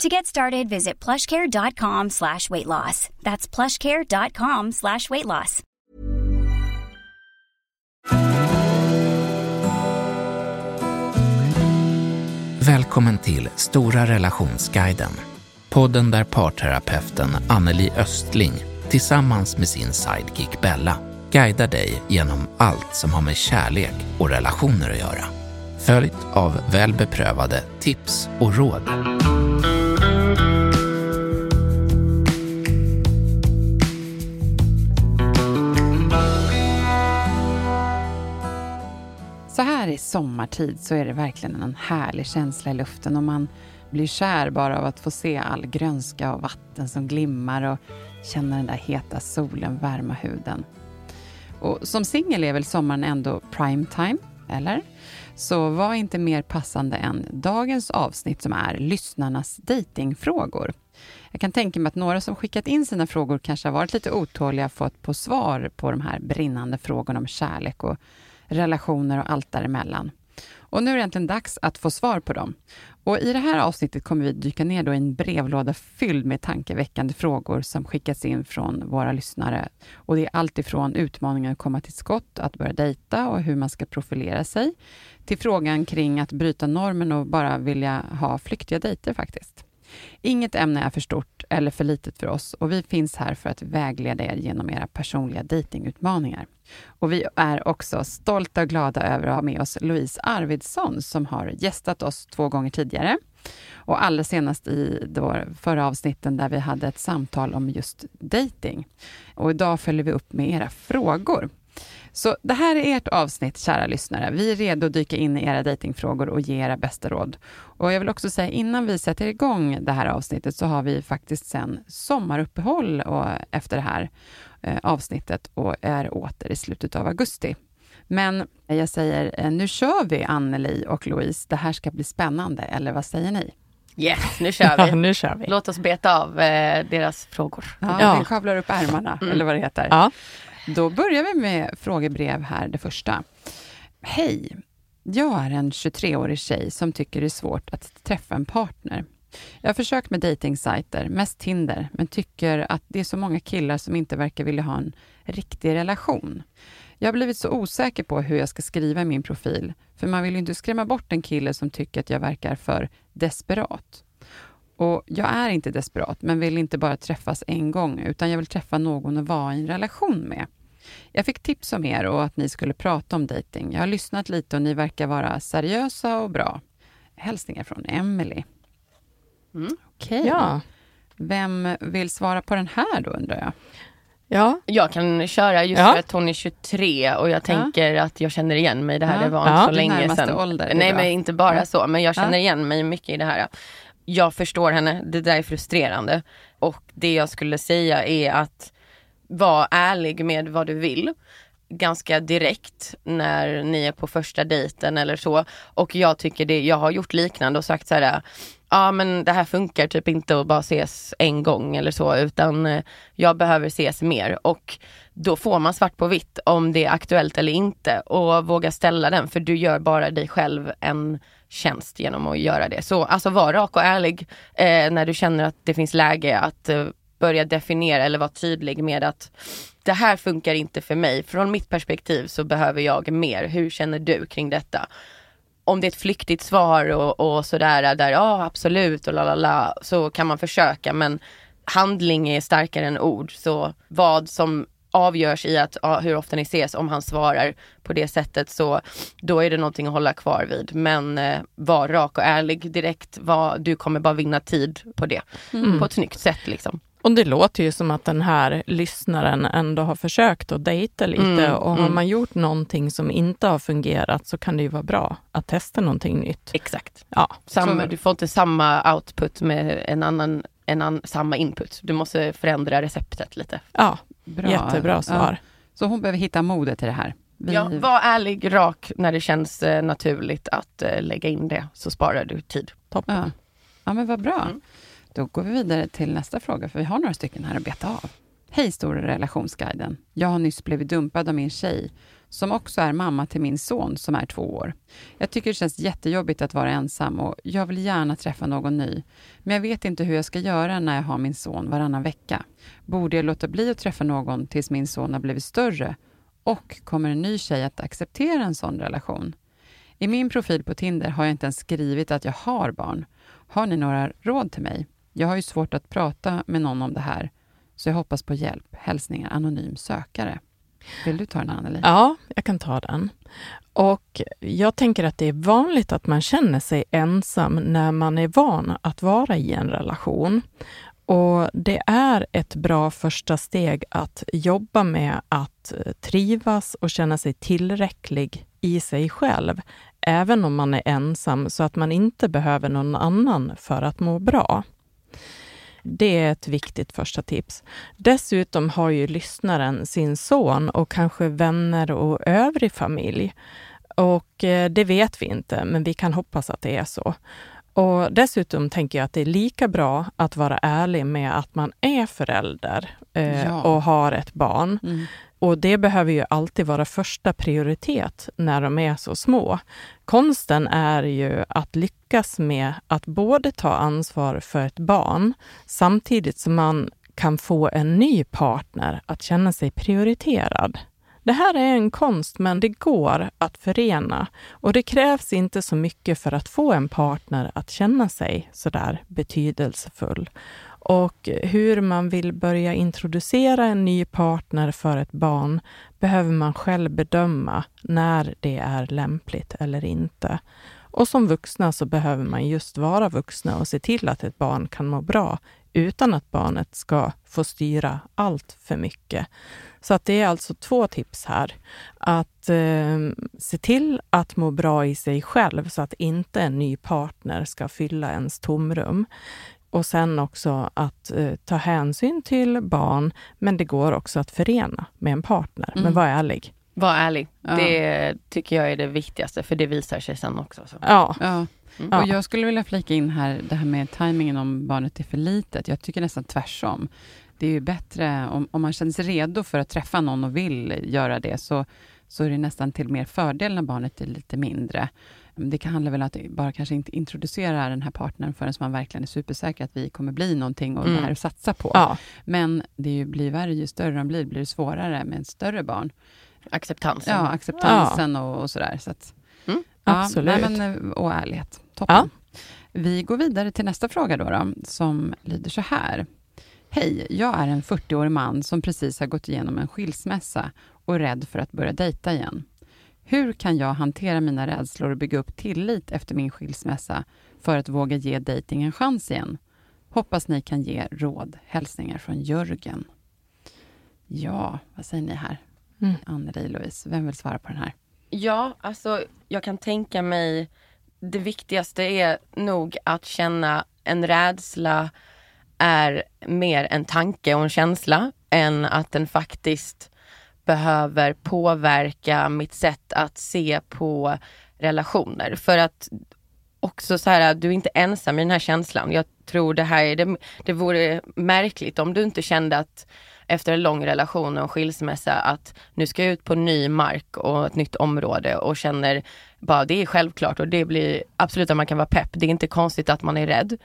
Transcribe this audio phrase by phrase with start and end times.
[0.00, 3.08] To get started, visit plushcare.com slash weight loss.
[3.22, 5.62] That's plushcare.com slash weight loss.
[12.60, 15.10] Välkommen till Stora relationsguiden.
[15.70, 18.52] Podden där parterapeuten Anneli Östling
[18.88, 20.96] tillsammans med sin sidekick Bella
[21.30, 25.24] guidar dig genom allt som har med kärlek och relationer att göra.
[25.78, 28.82] Följt av väl beprövade tips och råd.
[39.82, 43.48] Här i sommartid så är det verkligen en härlig känsla i luften och man
[43.90, 47.78] blir kär bara av att få se all grönska och vatten som glimmar och
[48.32, 50.64] känna den där heta solen värma huden.
[51.60, 54.82] Och som singel är väl sommaren ändå prime time, eller?
[55.34, 60.72] Så vad inte mer passande än dagens avsnitt som är lyssnarnas datingfrågor.
[61.30, 64.10] Jag kan tänka mig att några som skickat in sina frågor kanske har varit lite
[64.10, 67.96] otåliga fått på svar på de här brinnande frågorna om kärlek och
[68.52, 70.10] relationer och allt däremellan.
[70.72, 72.54] Och nu är det äntligen dags att få svar på dem.
[73.04, 76.40] Och I det här avsnittet kommer vi dyka ner då i en brevlåda fylld med
[76.40, 79.68] tankeväckande frågor som skickats in från våra lyssnare.
[79.94, 83.56] Och Det är allt ifrån utmaningen att komma till skott, att börja dejta och hur
[83.56, 84.74] man ska profilera sig,
[85.24, 89.61] till frågan kring att bryta normen och bara vilja ha flyktiga dejter faktiskt.
[90.22, 93.50] Inget ämne är för stort eller för litet för oss och vi finns här för
[93.50, 96.46] att vägleda er genom era personliga dejtingutmaningar.
[96.86, 101.26] Och vi är också stolta och glada över att ha med oss Louise Arvidsson som
[101.26, 103.18] har gästat oss två gånger tidigare.
[103.74, 108.86] Och allra senast i då förra avsnitten där vi hade ett samtal om just dating.
[109.34, 111.48] Och idag följer vi upp med era frågor.
[112.14, 114.30] Så det här är ert avsnitt, kära lyssnare.
[114.32, 117.36] Vi är redo att dyka in i era datingfrågor och ge era bästa råd.
[117.54, 121.02] Och jag vill också säga innan vi sätter igång det här avsnittet så har vi
[121.02, 124.10] faktiskt sen sommaruppehåll och efter det här
[124.62, 127.56] eh, avsnittet och är åter i slutet av augusti.
[128.06, 131.46] Men jag säger, eh, nu kör vi Anneli och Louise.
[131.48, 133.54] Det här ska bli spännande, eller vad säger ni?
[133.96, 134.82] Yes, nu kör vi.
[134.88, 135.46] Ja, nu kör vi.
[135.46, 137.64] Låt oss beta av eh, deras frågor.
[137.80, 138.16] Ja, Ja.
[138.18, 139.32] Vi skavlar upp ärmarna, Mm.
[139.32, 139.86] eller vad det heter.
[139.90, 140.10] Ja.
[140.66, 143.22] Då börjar vi med frågebrev här, det första.
[144.02, 144.56] Hej!
[145.02, 149.04] Jag är en 23-årig tjej som tycker det är svårt att träffa en partner.
[149.60, 153.78] Jag har försökt med dejtingsajter, mest Tinder, men tycker att det är så många killar
[153.78, 154.92] som inte verkar vilja ha en
[155.24, 156.42] riktig relation.
[156.98, 160.22] Jag har blivit så osäker på hur jag ska skriva i min profil, för man
[160.22, 164.04] vill ju inte skrämma bort en kille som tycker att jag verkar för desperat.
[164.82, 168.46] Och jag är inte desperat, men vill inte bara träffas en gång, utan jag vill
[168.46, 170.46] träffa någon att vara i en relation med.
[171.12, 173.72] Jag fick tips om er och att ni skulle prata om dating.
[173.72, 176.60] Jag har lyssnat lite och ni verkar vara seriösa och bra.
[177.16, 178.42] Hälsningar från Emily.
[179.54, 179.76] Mm.
[179.96, 180.26] Okej.
[180.26, 180.60] Ja.
[181.16, 183.52] Vem vill svara på den här då, undrar jag?
[184.28, 184.60] Ja.
[184.66, 185.92] Jag kan köra just Ja.
[185.92, 189.06] för att hon är 23 och jag tänker att jag känner igen mig i det
[189.06, 189.16] här.
[189.16, 189.22] Ja.
[189.24, 189.54] Det var Ja.
[189.60, 190.30] inte så länge sedan.
[190.38, 191.02] ålder, Nej bra.
[191.02, 191.66] men inte bara Ja.
[191.66, 192.36] så, men jag känner Ja.
[192.38, 193.48] igen mig mycket i det här.
[194.04, 196.22] Jag förstår henne, det där är frustrerande.
[196.58, 198.72] Och det jag skulle säga är att
[199.26, 201.14] var ärlig med vad du vill.
[201.68, 205.44] Ganska direkt när ni är på första dejten eller så.
[205.74, 208.22] Och jag tycker det, jag har gjort liknande och sagt så här.
[208.70, 212.66] Ja men det här funkar typ inte att bara ses en gång eller så utan
[212.66, 212.82] eh,
[213.14, 214.78] jag behöver ses mer och
[215.14, 219.10] då får man svart på vitt om det är aktuellt eller inte och våga ställa
[219.10, 221.18] den för du gör bara dig själv en
[221.52, 222.82] tjänst genom att göra det.
[222.82, 226.68] Så alltså var rak och ärlig eh, när du känner att det finns läge att
[226.68, 226.86] eh,
[227.18, 229.30] börja definiera eller vara tydlig med att
[229.82, 231.22] det här funkar inte för mig.
[231.22, 233.48] Från mitt perspektiv så behöver jag mer.
[233.48, 234.86] Hur känner du kring detta?
[235.64, 239.34] Om det är ett flyktigt svar och, och sådär där ja absolut och la la
[239.34, 241.18] la så kan man försöka men
[241.64, 243.36] handling är starkare än ord.
[243.36, 247.92] Så vad som avgörs i att ja, hur ofta ni ses, om han svarar på
[247.92, 248.80] det sättet så
[249.20, 250.74] då är det någonting att hålla kvar vid.
[250.74, 253.18] Men eh, var rak och ärlig direkt.
[253.20, 255.22] Var, du kommer bara vinna tid på det.
[255.52, 255.78] Mm.
[255.78, 256.80] På ett snyggt sätt liksom.
[257.02, 261.22] Och det låter ju som att den här lyssnaren ändå har försökt att dejta lite
[261.22, 261.94] Mm, och har mm.
[261.94, 265.80] man gjort någonting som inte har fungerat så kan det ju vara bra att testa
[265.80, 266.50] någonting nytt.
[266.52, 267.04] Exakt.
[267.08, 271.80] Ja, Samma, du får inte samma output med en annan, en annan, samma input.
[271.82, 273.60] Du måste förändra receptet lite.
[273.72, 274.50] ja Bra.
[274.50, 275.02] jättebra Ja.
[275.02, 275.36] svar.
[275.74, 277.14] Så hon behöver hitta modet i det här.
[277.36, 277.52] Vi...
[277.52, 281.90] Ja, var ärlig, rak när det känns eh, naturligt att eh, lägga in det, så
[281.90, 282.72] sparar du tid.
[282.88, 283.16] Toppen.
[283.16, 283.30] Ja.
[283.84, 284.42] ja, men vad bra.
[284.42, 284.60] Mm.
[285.14, 287.88] Då går vi vidare till nästa fråga, för vi har några stycken här att beta
[287.88, 288.10] av.
[288.50, 289.96] Hej Stora relationsguiden.
[290.14, 291.92] Jag har nyss blivit dumpad av min tjej,
[292.32, 294.74] som också är mamma till min son som är två år.
[295.18, 299.02] Jag tycker det känns jättejobbigt att vara ensam och jag vill gärna träffa någon ny.
[299.38, 302.44] Men jag vet inte hur jag ska göra när jag har min son varannan vecka.
[302.84, 305.96] Borde jag låta bli att träffa någon tills min son har blivit större?
[306.42, 309.34] Och kommer en ny tjej att acceptera en sån relation?
[309.98, 313.04] I min profil på Tinder har jag inte ens skrivit att jag har barn.
[313.48, 314.86] Har ni några råd till mig?
[315.12, 317.30] Jag har ju svårt att prata med någon om det här,
[317.76, 318.66] så jag hoppas på hjälp.
[318.72, 320.40] Hälsningar anonym sökare.
[321.04, 321.80] Vill du ta den, Anneli?
[321.82, 323.10] Ja, jag kan ta den.
[323.72, 328.28] Och jag tänker att det är vanligt att man känner sig ensam när man är
[328.28, 330.42] van att vara i en relation.
[331.06, 337.32] Och det är ett bra första steg att jobba med att trivas och känna sig
[337.32, 339.60] tillräcklig i sig själv,
[340.00, 344.18] även om man är ensam, så att man inte behöver någon annan för att må
[344.18, 344.62] bra.
[345.82, 347.62] Det är ett viktigt första tips.
[347.96, 353.34] Dessutom har ju lyssnaren sin son och kanske vänner och övrig familj.
[353.96, 357.14] Och eh, det vet vi inte, men vi kan hoppas att det är så.
[357.74, 361.72] Och dessutom tänker jag att det är lika bra att vara ärlig med att man
[361.80, 363.62] är förälder eh, Ja.
[363.62, 364.78] och har ett barn.
[364.82, 365.06] Mm.
[365.38, 369.58] Och det behöver ju alltid vara första prioritet när de är så små.
[370.04, 375.34] Konsten är ju att lyckas med att både ta ansvar för ett barn
[375.66, 380.78] samtidigt som man kan få en ny partner att känna sig prioriterad.
[381.24, 385.76] Det här är en konst, men det går att förena och det krävs inte så
[385.76, 390.30] mycket för att få en partner att känna sig sådär betydelsefull.
[390.84, 395.60] Och hur man vill börja introducera en ny partner för ett barn
[395.98, 400.38] behöver man själv bedöma när det är lämpligt eller inte.
[400.92, 404.68] Och som vuxna så behöver man just vara vuxna och se till att ett barn
[404.68, 405.38] kan må bra
[405.72, 409.26] utan att barnet ska få styra allt för mycket.
[409.82, 411.54] Så att det är alltså två tips här.
[411.98, 412.98] Att eh,
[413.38, 417.68] se till att må bra i sig själv så att inte en ny partner ska
[417.68, 419.06] fylla ens tomrum.
[419.70, 424.84] Och sen också att eh, ta hänsyn till barn, men det går också att förena
[424.98, 425.72] med en partner.
[425.74, 425.94] Men Mm.
[425.94, 426.54] var ärlig.
[426.74, 427.28] Var ärlig.
[427.40, 427.54] Ja.
[427.56, 430.62] Det tycker jag är det viktigaste, för det visar sig sen också.
[430.66, 430.76] Så.
[430.80, 431.46] Ja, Ja.
[431.78, 431.98] Mm.
[432.00, 435.16] Och jag skulle vilja flika in här det här med tajmingen om barnet är för
[435.16, 435.68] litet.
[435.68, 436.88] Jag tycker nästan tvärsom.
[437.42, 440.36] Det är ju bättre om, om man känner sig redo för att träffa någon och
[440.36, 441.64] vill göra det, så,
[442.08, 444.88] så är det nästan till mer fördel när barnet är lite mindre.
[445.34, 448.72] Det kan handla väl om att bara kanske inte introducera den här partnern förrän man
[448.72, 450.96] verkligen är supersäker att vi kommer bli någonting och Mm.
[450.96, 451.70] det här att satsa på.
[451.74, 451.96] ja.
[452.24, 455.62] Men det ju, blir värre ju större de blir, blir det svårare med ett större
[455.62, 455.90] barn.
[456.50, 457.14] Acceptansen.
[457.16, 458.76] Ja, acceptansen och, och sådär.
[458.80, 459.14] Så att,
[459.46, 460.40] Mm, ja, absolut.
[460.40, 461.60] Nej, men, eh, och ärlighet.
[461.74, 461.96] Toppen.
[461.96, 462.38] Ja.
[462.72, 466.06] Vi går vidare till nästa fråga då, då, som lyder så här.
[466.74, 470.50] Hej, jag är en 40-årig man som precis har gått igenom en skilsmässa
[470.84, 472.44] och är rädd för att börja dejta igen.
[473.04, 477.04] Hur kan jag hantera mina rädslor och bygga upp tillit efter min skilsmässa
[477.40, 479.38] för att våga ge dejting en chans igen?
[479.88, 481.38] Hoppas ni kan ge råd.
[481.46, 482.84] Hälsningar från Jörgen.
[484.06, 485.36] Ja, vad säger ni här?
[485.80, 485.94] Mm.
[486.06, 487.74] Anneli, Louise, vem vill svara på den här?
[488.10, 490.50] Ja, alltså jag kan tänka mig
[491.00, 494.90] det viktigaste är nog att känna en rädsla
[495.62, 499.90] är mer en tanke och en känsla än att den faktiskt
[500.44, 504.18] behöver påverka mitt sätt att se på
[504.58, 505.36] relationer.
[505.36, 505.88] För att
[506.60, 508.92] också så här, du är inte ensam i den här känslan.
[508.92, 512.86] Jag tror det här är det, det vore märkligt om du inte kände att
[513.32, 517.16] efter en lång relation och en skilsmässa att nu ska jag ut på ny mark
[517.16, 519.02] och ett nytt område och känner
[519.38, 522.08] bara det är självklart och det blir absolut att man kan vara pepp.
[522.12, 523.56] Det är inte konstigt att man är rädd.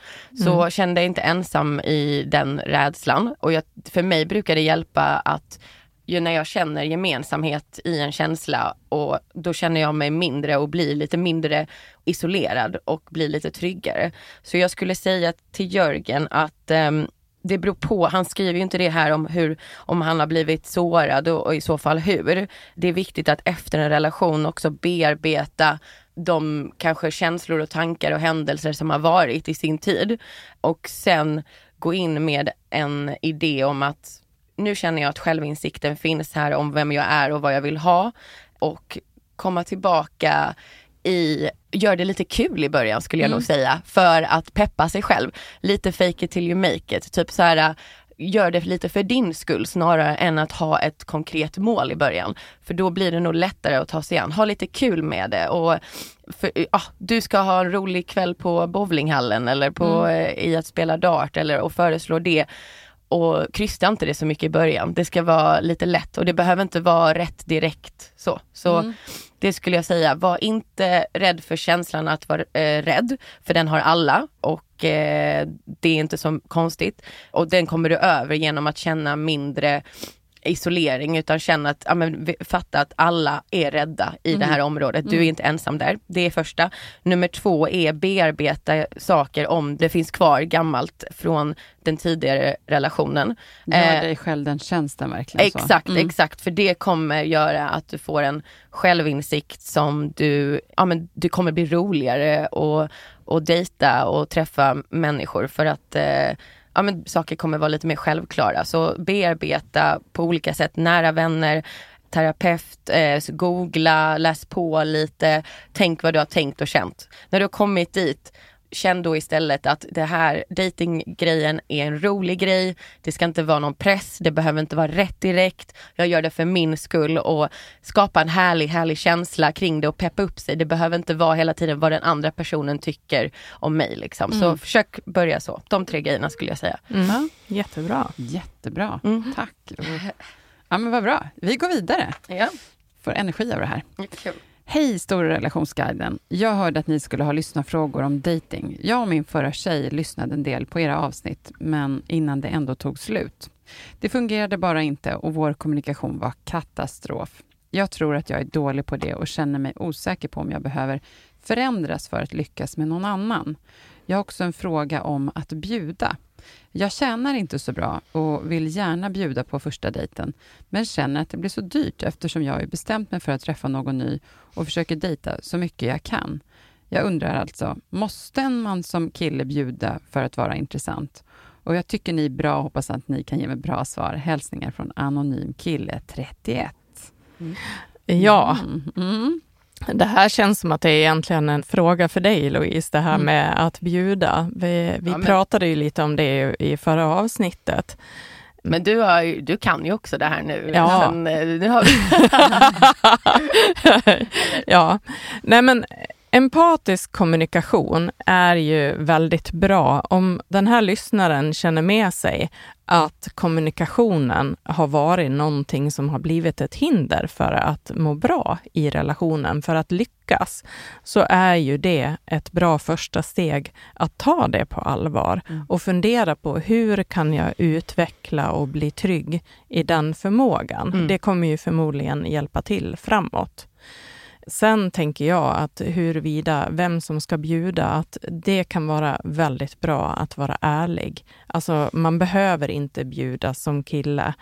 [0.43, 0.69] Så Mm.
[0.71, 5.59] känn dig inte ensam i den rädslan och jag, för mig brukar det hjälpa att
[6.05, 10.69] ju när jag känner gemensamhet i en känsla och då känner jag mig mindre och
[10.69, 11.67] blir lite mindre
[12.05, 14.11] isolerad och blir lite tryggare.
[14.43, 17.07] Så jag skulle säga till Jörgen att ehm,
[17.47, 20.65] det beror på, han skriver ju inte det här om hur, om han har blivit
[20.65, 22.47] sårad och, och i så fall hur.
[22.75, 25.79] Det är viktigt att efter en relation också bearbeta
[26.15, 30.21] de kanske känslor och tankar och händelser som har varit i sin tid.
[30.61, 31.43] Och sen
[31.79, 34.21] gå in med en idé om att
[34.55, 37.77] nu känner jag att självinsikten finns här om vem jag är och vad jag vill
[37.77, 38.11] ha.
[38.59, 38.97] Och
[39.35, 40.55] komma tillbaka
[41.07, 43.35] i, gör det lite kul i början skulle jag Mm.
[43.35, 45.31] nog säga, för att peppa sig själv.
[45.61, 47.75] Lite fake it till you make it, typ så här
[48.17, 52.35] gör det lite för din skull snarare än att ha ett konkret mål i början.
[52.63, 54.31] För då blir det nog lättare att ta sig an.
[54.31, 55.75] Ha lite kul med det och
[56.37, 60.25] för, ah, du ska ha en rolig kväll på bowlinghallen eller på, mm.
[60.25, 62.45] eh, i att spela dart eller och föreslå det
[63.09, 64.93] och krysta inte det så mycket i början.
[64.93, 68.39] Det ska vara lite lätt och det behöver inte vara rätt direkt så.
[68.53, 68.93] Så mm.
[69.39, 73.67] det skulle jag säga, var inte rädd för känslan att vara eh, rädd, för den
[73.67, 75.47] har alla och eh,
[75.79, 77.01] det är inte så konstigt.
[77.31, 79.83] Och den kommer du över genom att känna mindre
[80.47, 84.39] isolering utan känna att, ja, men, fatta att alla är rädda i mm.
[84.39, 85.05] det här området.
[85.05, 85.29] Du är mm.
[85.29, 85.99] inte ensam där.
[86.07, 86.69] Det är första.
[87.03, 93.35] Nummer två är bearbeta saker om det finns kvar gammalt från den tidigare relationen.
[93.65, 95.47] Gör eh, dig själv den tjänsten verkligen.
[95.47, 96.05] Exakt, mm.
[96.05, 96.41] exakt.
[96.41, 101.51] För det kommer göra att du får en självinsikt som du, ja men du kommer
[101.51, 102.89] bli roligare och,
[103.25, 106.37] och dejta och träffa människor för att eh,
[106.77, 108.65] ja, men saker kommer vara lite mer självklara.
[108.65, 111.63] Så bearbeta på olika sätt, nära vänner,
[112.09, 115.43] terapeut, eh, googla, läs på lite,
[115.73, 117.09] tänk vad du har tänkt och känt.
[117.29, 118.33] När du har kommit dit,
[118.71, 122.75] känn då istället att det här datinggrejen är en rolig grej.
[123.01, 125.75] Det ska inte vara någon press, det behöver inte vara rätt direkt.
[125.95, 127.49] Jag gör det för min skull och
[127.81, 130.55] skapa en härlig, härlig känsla kring det och peppa upp sig.
[130.55, 134.31] Det behöver inte vara hela tiden vad den andra personen tycker om mig liksom.
[134.31, 134.41] Mm.
[134.41, 135.61] Så försök börja så.
[135.67, 136.79] De tre grejerna skulle jag säga.
[136.89, 137.29] Mm.
[137.47, 138.11] Jättebra.
[138.15, 138.99] Jättebra.
[139.03, 139.33] Mm.
[139.35, 139.53] Tack.
[140.69, 141.29] Ja men vad bra.
[141.35, 142.13] Vi går vidare.
[142.27, 142.49] Ja.
[143.01, 143.83] Får energi av det här.
[144.23, 144.33] Kul.
[144.69, 146.19] Hej Stora relationsguiden.
[146.27, 148.77] Jag hörde att ni skulle ha lyssnarfrågor om dating.
[148.81, 152.75] Jag och min förra tjej lyssnade en del på era avsnitt, men innan det ändå
[152.75, 153.49] tog slut.
[153.99, 157.43] Det fungerade bara inte och vår kommunikation var katastrof.
[157.71, 160.61] Jag tror att jag är dålig på det och känner mig osäker på om jag
[160.61, 161.01] behöver
[161.41, 163.55] förändras för att lyckas med någon annan.
[164.05, 166.17] Jag har också en fråga om att bjuda.
[166.71, 170.33] Jag tjänar inte så bra och vill gärna bjuda på första dejten,
[170.69, 173.67] men känner att det blir så dyrt eftersom jag har bestämt mig för att träffa
[173.67, 176.39] någon ny och försöker dejta så mycket jag kan.
[176.89, 181.23] Jag undrar alltså, måste man som kille bjuda för att vara intressant?
[181.63, 184.13] Och jag tycker ni är bra och hoppas att ni kan ge mig bra svar.
[184.13, 186.75] Hälsningar från Anonym Kille 31.
[187.39, 187.55] Mm.
[188.05, 188.91] Ja, mm.
[188.97, 189.41] Mm.
[189.93, 193.13] Det här känns som att det är egentligen en fråga för dig Louise, det här
[193.15, 193.25] mm.
[193.25, 194.49] med att bjuda.
[194.55, 197.97] Vi, vi ja, pratade ju lite om det i förra avsnittet.
[198.63, 200.71] Men du, har, du kan ju också det här nu.
[200.73, 201.01] Ja.
[201.05, 201.89] Sen, eh, nu har vi...
[204.67, 204.99] ja,
[205.41, 205.85] nej men
[206.31, 212.49] Empatisk kommunikation är ju väldigt bra om den här lyssnaren känner med sig
[212.87, 218.89] att kommunikationen har varit någonting som har blivit ett hinder för att må bra i
[218.89, 220.63] relationen, för att lyckas,
[221.03, 225.65] så är ju det ett bra första steg att ta det på allvar mm.
[225.69, 230.93] och fundera på hur kan jag utveckla och bli trygg i den förmågan?
[230.93, 231.07] Mm.
[231.07, 233.67] Det kommer ju förmodligen hjälpa till framåt.
[234.47, 240.13] Sen tänker jag att huruvida vem som ska bjuda, att det kan vara väldigt bra
[240.13, 241.25] att vara ärlig.
[241.47, 244.33] Alltså, man behöver inte bjuda som kille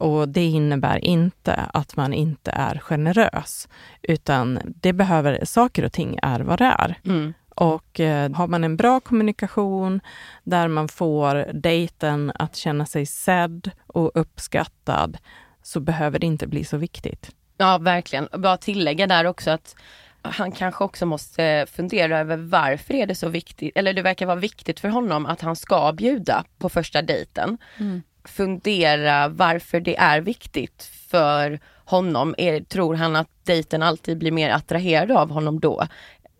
[0.00, 3.68] och det innebär inte att man inte är generös,
[4.02, 6.98] utan det behöver, saker och ting är vad det är.
[7.04, 7.34] Mm.
[7.48, 10.00] Och eh, har man en bra kommunikation
[10.44, 15.18] där man får dejten att känna sig sedd och uppskattad,
[15.62, 17.30] så behöver det inte bli så viktigt.
[17.56, 18.28] Ja verkligen.
[18.32, 19.76] Bara tillägga där också att
[20.22, 24.36] han kanske också måste fundera över varför är det så viktigt, eller det verkar vara
[24.36, 27.58] viktigt för honom att han ska bjuda på första dejten.
[27.78, 28.02] Mm.
[28.24, 32.34] Fundera varför det är viktigt för honom.
[32.38, 35.86] Är, tror han att dejten alltid blir mer attraherad av honom då?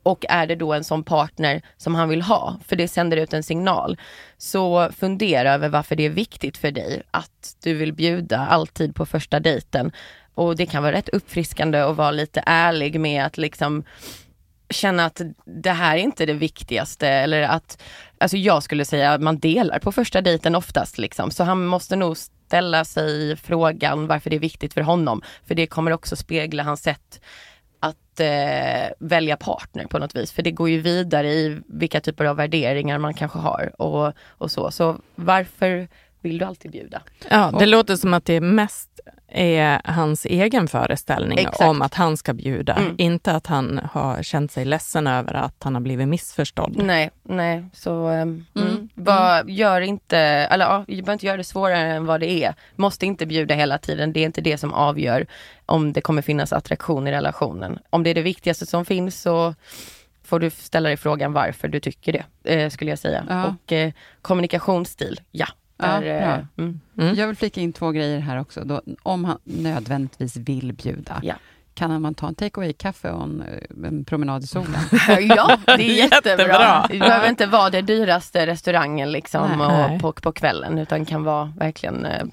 [0.02, 2.56] Och är det då en sån partner som han vill ha?
[2.66, 3.98] För det sänder ut en signal.
[4.38, 9.06] Så fundera över varför det är viktigt för dig att du vill bjuda alltid på
[9.06, 9.92] första dejten.
[10.34, 13.84] Och det kan vara rätt uppfriskande att vara lite ärlig med att liksom
[14.70, 17.82] känna att det här är inte det viktigaste eller att,
[18.18, 21.30] alltså jag skulle säga att man delar på första dejten oftast liksom.
[21.30, 25.22] Så han måste nog ställa sig frågan varför det är viktigt för honom.
[25.46, 27.20] För det kommer också spegla hans sätt
[27.80, 30.32] att eh, välja partner på något vis.
[30.32, 34.50] För det går ju vidare i vilka typer av värderingar man kanske har och, och
[34.50, 34.70] så.
[34.70, 35.88] Så varför
[36.24, 37.02] vill du alltid bjuda?
[37.30, 41.60] Ja, det och, låter som att det mest är hans egen föreställning Exakt.
[41.60, 42.74] om att han ska bjuda.
[42.74, 42.94] Mm.
[42.98, 46.76] Inte att han har känt sig ledsen över att han har blivit missförstådd.
[46.76, 47.64] Nej, nej.
[47.72, 48.88] Så um, mm.
[48.94, 49.54] Bara, mm.
[49.54, 52.54] gör inte, eller ja, behöver inte göra det svårare än vad det är.
[52.76, 54.12] Måste inte bjuda hela tiden.
[54.12, 55.26] Det är inte det som avgör
[55.66, 57.78] om det kommer finnas attraktion i relationen.
[57.90, 59.54] Om det är det viktigaste som finns så
[60.24, 63.24] får du ställa dig frågan varför du tycker det, eh, skulle jag säga.
[63.28, 63.44] Ja.
[63.46, 66.08] Och eh, kommunikationsstil, Ja, Där, bra.
[66.10, 66.80] eh, mm.
[66.98, 67.14] Mm.
[67.14, 68.64] Jag vill flika in två grejer här också.
[68.64, 71.34] Då, om han nödvändigtvis vill bjuda, Ja.
[71.74, 74.80] kan man ta en take away-kaffe och en, eh, en promenad i solen?
[75.28, 76.34] ja, det är jättebra.
[76.34, 76.86] Jättebra.
[76.90, 79.94] Det behöver inte vara den dyraste restaurangen liksom Nej.
[79.94, 82.24] och på, på kvällen utan kan vara verkligen eh,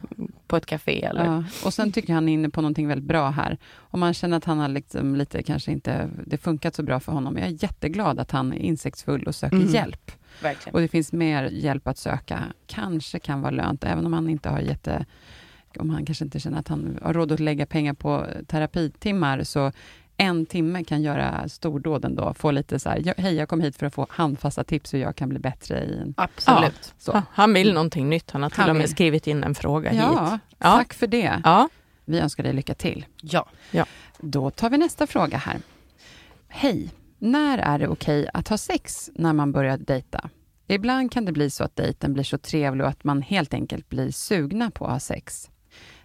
[0.47, 1.43] på ett café eller Ja.
[1.65, 3.57] Och sen tycker jag han är inne på någonting väldigt bra här.
[3.77, 7.11] Om man känner att han har liksom lite, kanske inte, det funkat så bra för
[7.11, 7.37] honom.
[7.37, 9.69] Jag är jätteglad att han är insiktsfull och söker Mm.
[9.69, 10.11] hjälp.
[10.43, 10.73] Verkligen.
[10.75, 12.43] Och det finns mer hjälp att söka.
[12.67, 15.05] Kanske kan vara lönt, även om han inte har jätte...
[15.79, 19.71] Om han kanske inte känner att han har råd att lägga pengar på terapitimmar, så
[20.17, 22.33] en timme kan göra stordåd ändå.
[22.33, 24.99] Få lite så här, "Ja, hej jag kom hit för att få handfasta tips hur
[24.99, 26.13] jag kan bli bättre i en...
[26.17, 26.93] Absolut.
[26.97, 27.11] Så.
[27.11, 28.31] Ja, Han vill någonting nytt.
[28.31, 28.91] Han har till Han och med vill.
[28.91, 30.39] skrivit in en fråga Ja, hit.
[30.57, 30.75] Ja.
[30.77, 31.41] tack för det.
[31.43, 31.69] Ja.
[32.05, 33.05] Vi önskar dig lycka till.
[33.21, 33.47] Ja.
[34.19, 35.57] Då tar vi nästa fråga här.
[36.47, 36.89] Hej,
[37.21, 40.29] när är det okej att ha sex när man börjar dejta?
[40.67, 43.89] Ibland kan det bli så att dejten blir så trevlig och att man helt enkelt
[43.89, 45.49] blir sugna på att ha sex.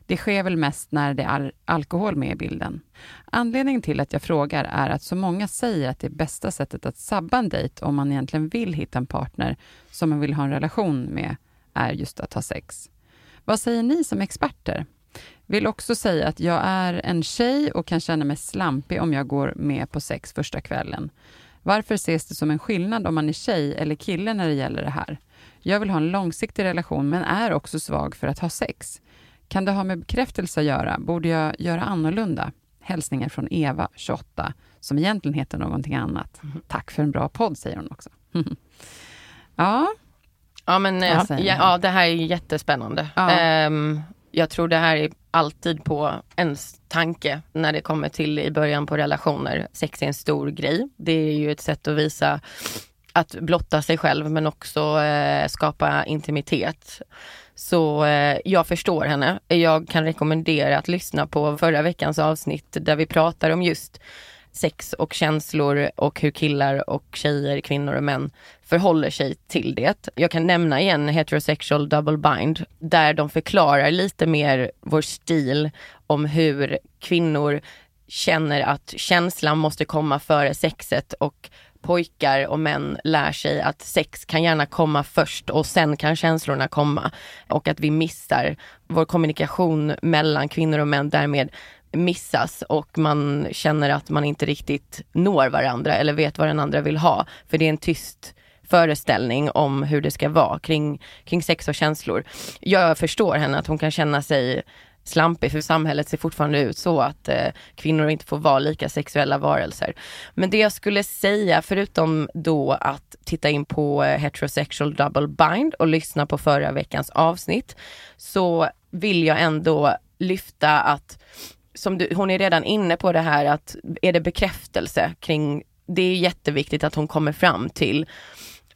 [0.06, 2.80] Det sker väl mest när det är alkohol med i bilden.
[3.24, 6.96] Anledningen till att jag frågar är att så många säger att det bästa sättet att
[6.96, 9.56] sabba en dejt om man egentligen vill hitta en partner
[9.90, 11.36] som man vill ha en relation med
[11.74, 12.90] är just att ha sex.
[13.44, 14.86] Vad säger ni som experter?
[15.46, 19.26] Vill också säga att jag är en tjej och kan känna mig slampig om jag
[19.26, 21.10] går med på sex första kvällen.
[21.62, 24.82] Varför ses det som en skillnad om man är tjej eller kille när det gäller
[24.82, 25.18] det här?
[25.60, 29.00] Jag vill ha en långsiktig relation men är också svag för att ha sex.
[29.48, 30.98] Kan det ha med bekräftelse att göra?
[30.98, 32.52] Borde jag göra annorlunda?
[32.80, 36.40] Hälsningar från Eva, 28, som egentligen heter någonting annat.
[36.66, 38.10] Tack för en bra podd, säger hon också.
[39.56, 39.86] ja,
[40.66, 43.08] Ja men Ja, ja, det här är jättespännande.
[43.14, 43.30] Ja.
[43.30, 44.02] Ehm,
[44.38, 48.86] jag tror det här är alltid på ens tanke när det kommer till i början
[48.86, 49.68] på relationer.
[49.72, 50.88] Sex är en stor grej.
[50.96, 52.40] Det är ju ett sätt att visa
[53.12, 57.02] att blotta sig själv men också eh, skapa intimitet.
[57.54, 59.40] Så eh, jag förstår henne.
[59.48, 64.00] Jag kan rekommendera att lyssna på förra veckans avsnitt där vi pratar om just
[64.56, 68.30] sex och känslor och hur killar och tjejer, kvinnor och män
[68.62, 70.08] förhåller sig till det.
[70.14, 75.70] Jag kan nämna igen heterosexual double bind där de förklarar lite mer vår stil
[76.06, 77.60] om hur kvinnor
[78.08, 81.50] känner att känslan måste komma före sexet och
[81.86, 86.68] pojkar och män lär sig att sex kan gärna komma först och sen kan känslorna
[86.68, 87.10] komma.
[87.48, 88.56] Och att vi missar
[88.88, 91.50] vår kommunikation mellan kvinnor och män därmed
[91.96, 96.80] missas och man känner att man inte riktigt når varandra eller vet vad den andra
[96.80, 97.26] vill ha.
[97.48, 98.34] För det är en tyst
[98.68, 102.24] föreställning om hur det ska vara kring, kring sex och känslor.
[102.60, 104.62] Jag förstår henne att hon kan känna sig
[105.08, 109.38] slampig för samhället ser fortfarande ut så att eh, kvinnor inte får vara lika sexuella
[109.38, 109.94] varelser.
[110.34, 115.74] Men det jag skulle säga förutom då att titta in på eh, heterosexual double bind
[115.74, 117.76] och lyssna på förra veckans avsnitt
[118.16, 121.18] så vill jag ändå lyfta att
[121.76, 126.02] som du, hon är redan inne på det här att är det bekräftelse kring, det
[126.02, 128.06] är jätteviktigt att hon kommer fram till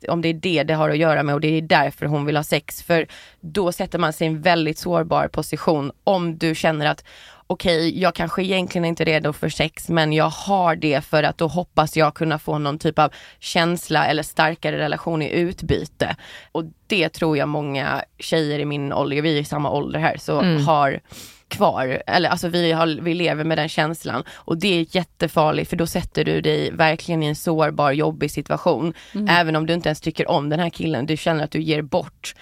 [0.08, 2.36] om det är det det har att göra med och det är därför hon vill
[2.36, 2.82] ha sex.
[2.82, 3.06] För
[3.40, 7.04] då sätter man sig i en väldigt sårbar position om du känner att
[7.50, 11.38] okej, jag kanske egentligen inte är redo för sex men jag har det för att
[11.38, 16.16] då hoppas jag kunna få någon typ av känsla eller starkare relation i utbyte.
[16.52, 20.16] Och det tror jag många tjejer i min ålder, vi är i samma ålder här,
[20.16, 20.66] så Mm.
[20.66, 21.00] har
[21.48, 25.76] kvar, eller alltså vi, har, vi lever med den känslan och det är jättefarligt för
[25.76, 28.94] då sätter du dig verkligen i en sårbar, jobbig situation.
[29.28, 31.82] Även om du inte ens tycker om den här killen, du känner att du ger
[31.82, 32.34] bort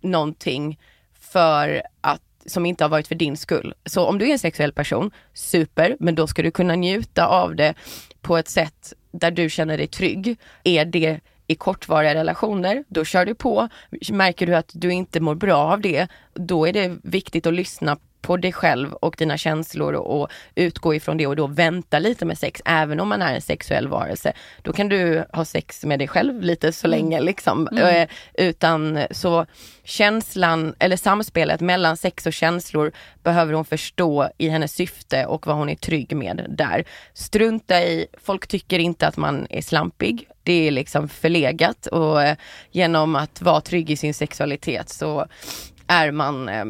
[0.00, 0.78] någonting
[1.20, 3.74] för att som inte har varit för din skull.
[3.84, 7.56] Så om du är en sexuell person, super, men då ska du kunna njuta av
[7.56, 7.74] det
[8.20, 10.38] på ett sätt där du känner dig trygg.
[10.64, 13.68] Är det i kortvariga relationer, då kör du på.
[14.12, 17.98] Märker du att du inte mår bra av det, då är det viktigt att lyssna
[18.26, 22.24] på dig själv och dina känslor och, och utgå ifrån det och då vänta lite
[22.24, 24.32] med sex, även om man är en sexuell varelse.
[24.62, 27.68] Då kan du ha sex med dig själv lite så länge liksom.
[27.68, 29.46] Eh, utan så
[29.84, 35.56] känslan eller samspelet mellan sex och känslor behöver hon förstå i hennes syfte och vad
[35.56, 36.84] hon är trygg med där.
[37.14, 40.28] Strunta i, folk tycker inte att man är slampig.
[40.42, 42.36] Det är liksom förlegat och eh,
[42.70, 45.26] genom att vara trygg i sin sexualitet så
[45.86, 46.64] är man eh,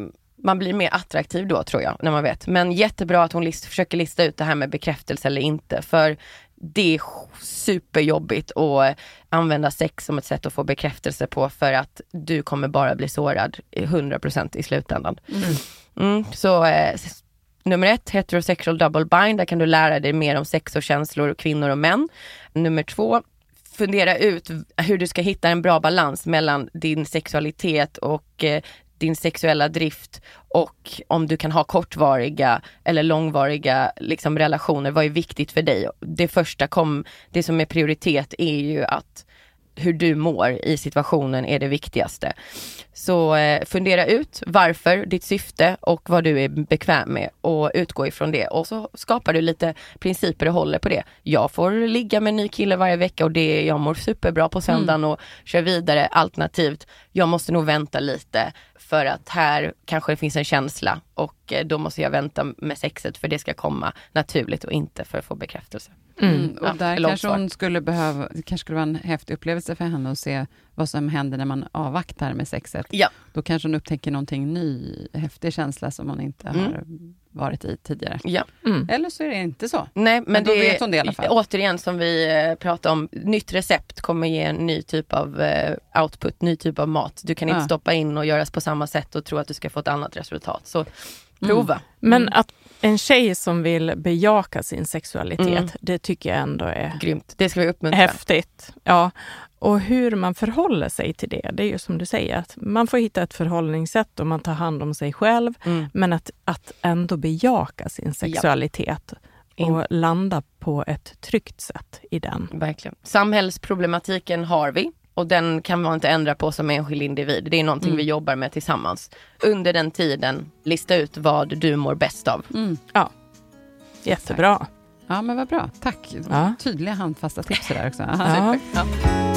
[0.47, 2.47] man blir mer attraktiv då tror jag, när man vet.
[2.47, 6.17] Men jättebra att hon list, försöker lista ut det här med bekräftelse eller inte, för
[6.55, 7.01] det är
[7.41, 8.97] superjobbigt att
[9.29, 13.09] använda sex som ett sätt att få bekräftelse på för att du kommer bara bli
[13.09, 15.19] sårad i 100% i slutändan.
[15.99, 16.95] Mm, så eh,
[17.63, 21.33] nummer ett, heterosexual double bind, där kan du lära dig mer om sex och känslor,
[21.33, 22.09] kvinnor och män.
[22.53, 23.21] Nummer två,
[23.77, 28.61] fundera ut hur du ska hitta en bra balans mellan din sexualitet och eh,
[28.97, 34.91] din sexuella drift och om du kan ha kortvariga eller långvariga liksom, relationer.
[34.91, 35.89] Vad är viktigt för dig?
[35.99, 39.25] Det första kom, det som är prioritet är ju att
[39.75, 42.33] hur du mår i situationen är det viktigaste.
[42.97, 48.07] Så eh, fundera ut varför, ditt syfte och vad du är bekväm med och utgå
[48.07, 48.47] ifrån det.
[48.47, 51.03] Och så skapar du lite principer och håller på det.
[51.23, 54.61] Jag får ligga med en ny kille varje vecka och det, jag mår superbra på
[54.61, 55.09] söndagen mm.
[55.09, 56.05] och kör vidare.
[56.05, 61.53] Alternativt, jag måste nog vänta lite för att här kanske det finns en känsla och
[61.53, 65.17] eh, då måste jag vänta med sexet för det ska komma naturligt och inte för
[65.17, 65.91] att få bekräftelse.
[66.21, 66.35] Mm.
[66.35, 66.57] mm.
[66.57, 69.85] Och där ja, kanske hon skulle behöva, det kanske skulle vara en häftig upplevelse för
[69.85, 70.45] henne att se
[70.77, 72.85] vad som händer när man avvaktar med sexet.
[72.89, 73.09] Ja.
[73.33, 76.63] Då kanske hon upptäcker någonting ny, häftig känsla som hon inte mm.
[76.63, 76.83] har
[77.31, 78.19] varit i tidigare.
[78.23, 78.43] Ja.
[78.65, 78.89] Mm.
[78.89, 79.87] Eller så är det inte så.
[79.93, 81.27] Nej, men, men då det, vet hon det i alla fall.
[81.29, 86.01] Återigen som vi eh, pratade om, nytt recept kommer ge en ny typ av eh,
[86.01, 87.21] output, ny typ av mat.
[87.23, 87.65] Du kan inte ja.
[87.65, 90.17] stoppa in och göra på samma sätt och tro att du ska få ett annat
[90.17, 90.67] resultat.
[90.67, 90.85] Så
[91.39, 91.73] prova.
[91.73, 91.85] Mm.
[91.99, 92.33] Men mm.
[92.33, 95.69] att en tjej som vill bejaka sin sexualitet, mm.
[95.81, 97.33] det tycker jag ändå är Grymt.
[97.37, 97.97] Det ska vi uppmuntra.
[97.97, 98.73] häftigt.
[98.83, 99.11] Ja.
[99.59, 102.87] Och hur man förhåller sig till det, det är ju som du säger, att man
[102.87, 105.85] får hitta ett förhållningssätt och man tar hand om sig själv, mm.
[105.93, 109.13] men att, att ändå bejaka sin sexualitet.
[109.13, 109.65] Ja.
[109.65, 112.49] och landa på ett tryggt sätt i den.
[112.51, 112.95] Verkligen.
[113.03, 117.47] Samhällsproblematiken har vi och den kan man inte ändra på som enskild individ.
[117.51, 117.97] Det är någonting mm.
[117.97, 119.09] vi jobbar med tillsammans.
[119.43, 122.45] Under den tiden, lista ut vad du mår bäst av.
[122.53, 122.77] Mm.
[122.93, 123.09] Ja,
[124.03, 124.67] jättebra.
[125.07, 125.69] Ja, men vad bra.
[125.81, 126.15] Tack.
[126.29, 126.53] Ja.
[126.59, 128.03] Tydliga handfasta tips där också.
[128.03, 128.57] Ja.
[128.73, 129.36] Ja.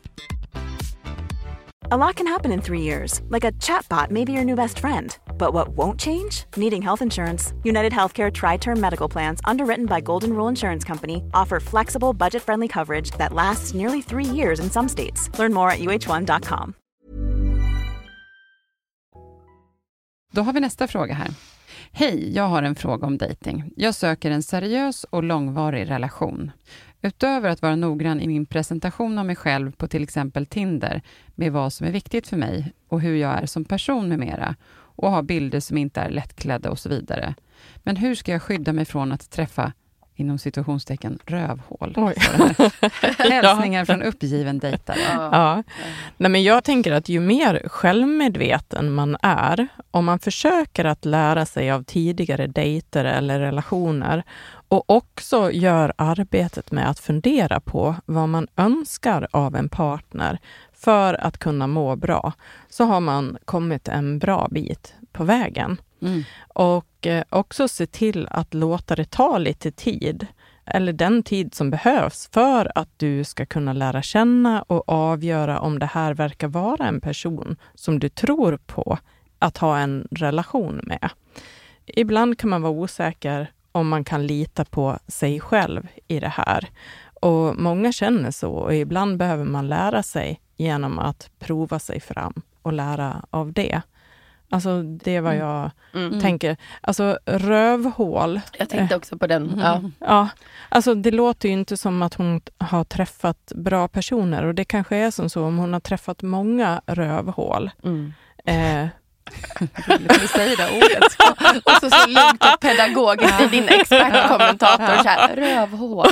[1.91, 4.79] A lot can happen in three years, like a chatbot may be your new best
[4.79, 6.45] friend but what won't change?
[6.55, 7.53] Needing health insurance.
[7.63, 12.43] United Healthcare Tri Term Medical Plans, underwritten by Golden Rule Insurance Company, offer flexible, budget
[12.43, 15.39] friendly coverage that lasts nearly three years in some states.
[15.39, 16.73] Learn more at uh1.com.
[20.33, 21.29] Då har vi nästa fråga här.
[21.91, 23.71] Hej, jag har en fråga om dating.
[23.75, 26.51] Jag söker en seriös och långvarig relation.
[27.01, 31.01] Utöver att vara noggrann i min presentation av mig själv på till exempel Tinder
[31.35, 34.55] med vad som är viktigt för mig och hur jag är som person med mera
[34.73, 37.35] och ha bilder som inte är lättklädda och så vidare.
[37.83, 39.73] Men hur ska jag skydda mig från att träffa
[40.15, 41.95] inom situationstecken rövhål.
[43.17, 44.97] Hälsningar från uppgiven dejtare.
[45.17, 45.63] Ja.
[46.17, 51.45] Nej, men jag tänker att ju mer självmedveten man är, om man försöker att lära
[51.45, 54.23] sig av tidigare dejter eller relationer
[54.67, 60.39] och också gör arbetet med att fundera på vad man önskar av en partner
[60.83, 62.33] för att kunna må bra,
[62.69, 65.81] så har man kommit en bra bit på vägen.
[66.01, 66.23] Mm.
[66.47, 70.27] Och eh, också se till att låta det ta lite tid,
[70.65, 75.79] eller den tid som behövs för att du ska kunna lära känna och avgöra om
[75.79, 78.97] det här verkar vara en person som du tror på
[79.39, 81.09] att ha en relation med.
[81.85, 86.69] Ibland kan man vara osäker om man kan lita på sig själv i det här.
[87.21, 92.41] Och Många känner så och ibland behöver man lära sig genom att prova sig fram
[92.61, 93.81] och lära av det.
[94.49, 95.47] Alltså det är vad mm.
[95.47, 96.19] jag mm.
[96.19, 96.57] tänker.
[96.81, 98.41] Alltså rövhål.
[98.57, 99.59] Jag tänkte också på den.
[99.63, 99.81] Ja.
[99.99, 100.29] ja.
[100.69, 104.95] Alltså det låter ju inte som att hon har träffat bra personer och det kanske
[104.95, 107.69] är som så om hon har träffat många rövhål.
[107.83, 108.13] Mm.
[108.45, 108.89] Eh,
[109.87, 111.03] Roligt att du säger det ordet.
[111.63, 115.03] och så, så lugnt och pedagogiskt i din expertkommentator.
[115.03, 116.07] Så här, rövhål.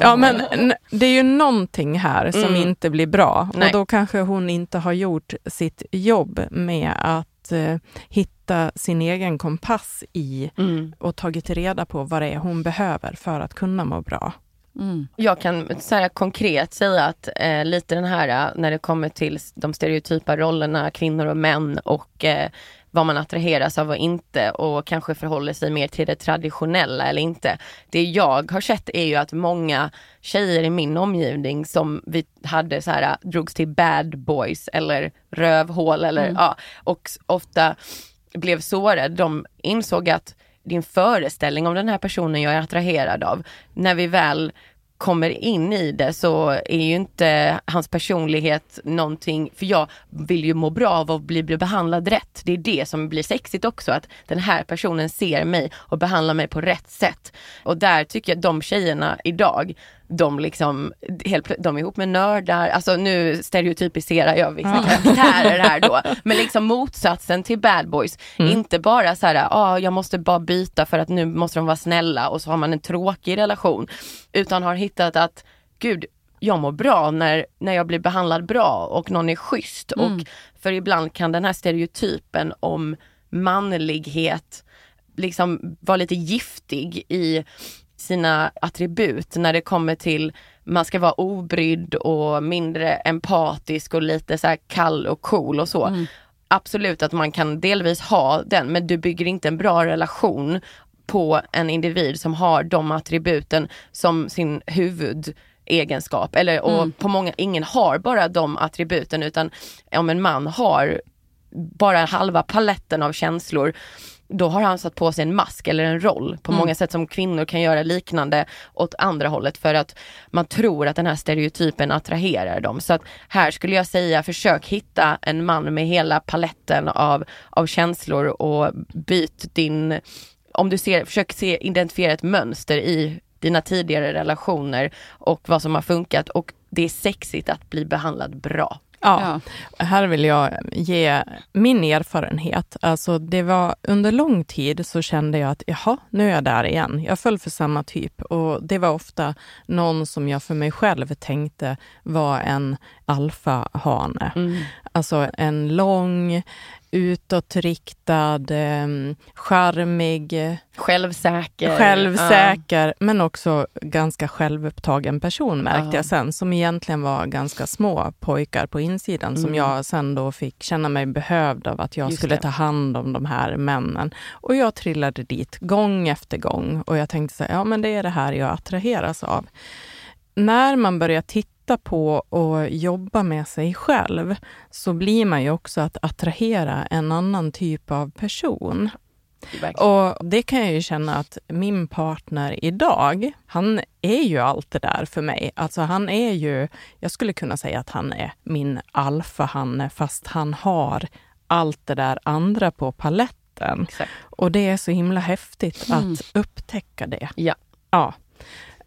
[0.00, 0.42] ja men
[0.90, 2.56] det är ju någonting här som mm.
[2.56, 3.48] inte blir bra.
[3.54, 3.66] Nej.
[3.66, 7.76] Och då kanske hon inte har gjort sitt jobb med att eh,
[8.08, 10.92] hitta sin egen kompass i mm.
[10.98, 14.32] och tagit reda på vad det är hon behöver för att kunna må bra.
[14.78, 15.08] Mm.
[15.16, 19.08] Jag kan så här, konkret säga att eh, lite den här eh, när det kommer
[19.08, 22.50] till de stereotypa rollerna kvinnor och män och eh,
[22.90, 27.22] vad man attraheras av och inte och kanske förhåller sig mer till det traditionella eller
[27.22, 27.58] inte.
[27.90, 32.82] Det jag har sett är ju att många tjejer i min omgivning som vi hade
[32.82, 36.36] så här eh, drogs till bad boys eller rövhål eller mm.
[36.38, 37.76] ja och ofta
[38.34, 40.34] blev sårade, de insåg att
[40.66, 43.42] din föreställning om den här personen jag är attraherad av,
[43.74, 44.52] när vi väl
[44.98, 50.54] kommer in i det så är ju inte hans personlighet någonting, för jag vill ju
[50.54, 52.42] må bra av att bli, bli behandlad rätt.
[52.44, 56.34] Det är det som blir sexigt också, att den här personen ser mig och behandlar
[56.34, 57.32] mig på rätt sätt.
[57.62, 59.74] Och där tycker jag de tjejerna idag,
[60.08, 60.92] de liksom,
[61.24, 66.36] helt, de är ihop med nördar, alltså nu stereotypiserar jag vissa karaktärer här då, men
[66.36, 68.18] liksom motsatsen till bad boys.
[68.36, 68.52] Mm.
[68.52, 71.76] Inte bara så här, ah, jag måste bara byta för att nu måste de vara
[71.76, 73.86] snälla och så har man en tråkig relation.
[74.32, 75.44] Utan har hittat att,
[75.78, 76.04] gud,
[76.40, 79.92] jag mår bra när, när jag blir behandlad bra och någon är schysst.
[79.92, 80.04] Mm.
[80.14, 80.20] Och
[80.60, 82.96] för ibland kan den här stereotypen om
[83.30, 84.64] manlighet
[85.16, 87.44] liksom vara lite giftig i
[87.96, 90.32] sina attribut när det kommer till
[90.64, 95.86] man ska vara obrydd och mindre empatisk och lite så kall och cool och så.
[95.86, 96.06] Mm.
[96.48, 100.60] Absolut att man kan delvis ha den men du bygger inte en bra relation
[101.06, 106.36] på en individ som har de attributen som sin huvudegenskap.
[106.36, 106.92] Eller, och Mm.
[106.92, 109.50] på många, ingen har bara de attributen utan
[109.96, 111.00] om en man har
[111.50, 113.72] bara halva paletten av känslor
[114.28, 116.58] då har han satt på sig en mask eller en roll på Mm.
[116.58, 119.98] många sätt som kvinnor kan göra liknande åt andra hållet för att
[120.30, 122.80] man tror att den här stereotypen attraherar dem.
[122.80, 127.66] Så att här skulle jag säga försök hitta en man med hela paletten av, av
[127.66, 130.00] känslor och byt din,
[130.52, 135.74] om du ser, försök se, identifiera ett mönster i dina tidigare relationer och vad som
[135.74, 138.80] har funkat och det är sexigt att bli behandlad bra.
[139.06, 139.40] Ja,
[139.78, 142.76] här vill jag ge min erfarenhet.
[142.82, 146.64] Alltså det var under lång tid så kände jag att jaha, nu är jag där
[146.64, 147.04] igen.
[147.06, 149.34] Jag föll för samma typ och det var ofta
[149.66, 154.32] någon som jag för mig själv tänkte var en alfahane.
[154.36, 154.62] Mm.
[154.92, 156.42] Alltså en lång,
[156.90, 158.86] utåtriktad, eh,
[159.34, 161.76] charmig, Självsäker.
[161.76, 165.94] självsäker, men också ganska självupptagen person märkte Ja.
[165.94, 169.54] jag sen, som egentligen var ganska små pojkar på insidan, som Mm.
[169.54, 172.42] jag sen då fick känna mig behövd av att jag Just skulle det.
[172.42, 174.14] ta hand om de här männen.
[174.30, 177.88] Och jag trillade dit gång efter gång och jag tänkte så här, ja men det
[177.94, 179.46] är det här jag attraheras av.
[180.34, 184.36] När man börjar titta på och jobba med sig själv
[184.70, 188.90] så blir man ju också att attrahera en annan typ av person.
[189.78, 194.78] Och det kan jag ju känna att min partner idag, han är ju allt det
[194.78, 195.50] där för mig.
[195.56, 196.68] Alltså han är ju,
[197.00, 201.06] jag skulle kunna säga att han är min alfahanne, fast han har
[201.46, 203.82] allt det där andra på paletten.
[203.82, 204.10] Exakt.
[204.22, 206.12] Och det är så himla häftigt Mm.
[206.12, 207.28] att upptäcka det.
[207.34, 207.54] Ja.
[207.90, 208.14] Ja.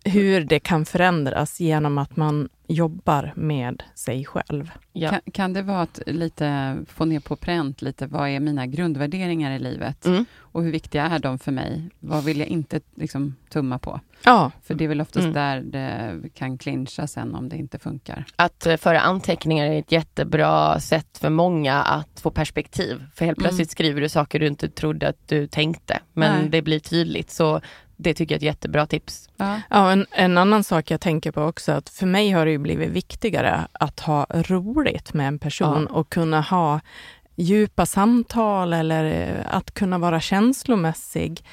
[0.04, 4.72] Hur det kan förändras genom att man jobbar med sig själv.
[4.94, 5.10] Ja.
[5.10, 9.52] Kan, kan det vara att lite få ner på pränt lite, vad är mina grundvärderingar
[9.52, 10.06] i livet?
[10.06, 10.26] Mm.
[10.38, 11.90] Och hur viktiga är de för mig?
[12.00, 14.00] Vad vill jag inte liksom, tumma på?
[14.24, 15.34] Ja, För det är väl oftast Mm.
[15.34, 18.26] där det kan clincha sen om det inte funkar.
[18.36, 23.04] Att eh, föra anteckningar är ett jättebra sätt för många att få perspektiv.
[23.16, 23.48] För helt Mm.
[23.48, 26.00] plötsligt skriver du saker du inte trodde att du tänkte.
[26.14, 26.50] Men Nej.
[26.50, 27.30] det blir tydligt.
[27.32, 27.62] Så
[28.00, 29.30] det tycker jag är ett jättebra tips.
[29.38, 29.62] Ja.
[29.70, 32.58] Ja, en, en annan sak jag tänker på också, att för mig har det ju
[32.58, 36.80] blivit viktigare att ha roligt med en person och kunna ha
[37.36, 41.44] djupa samtal eller eh, att kunna vara känslomässig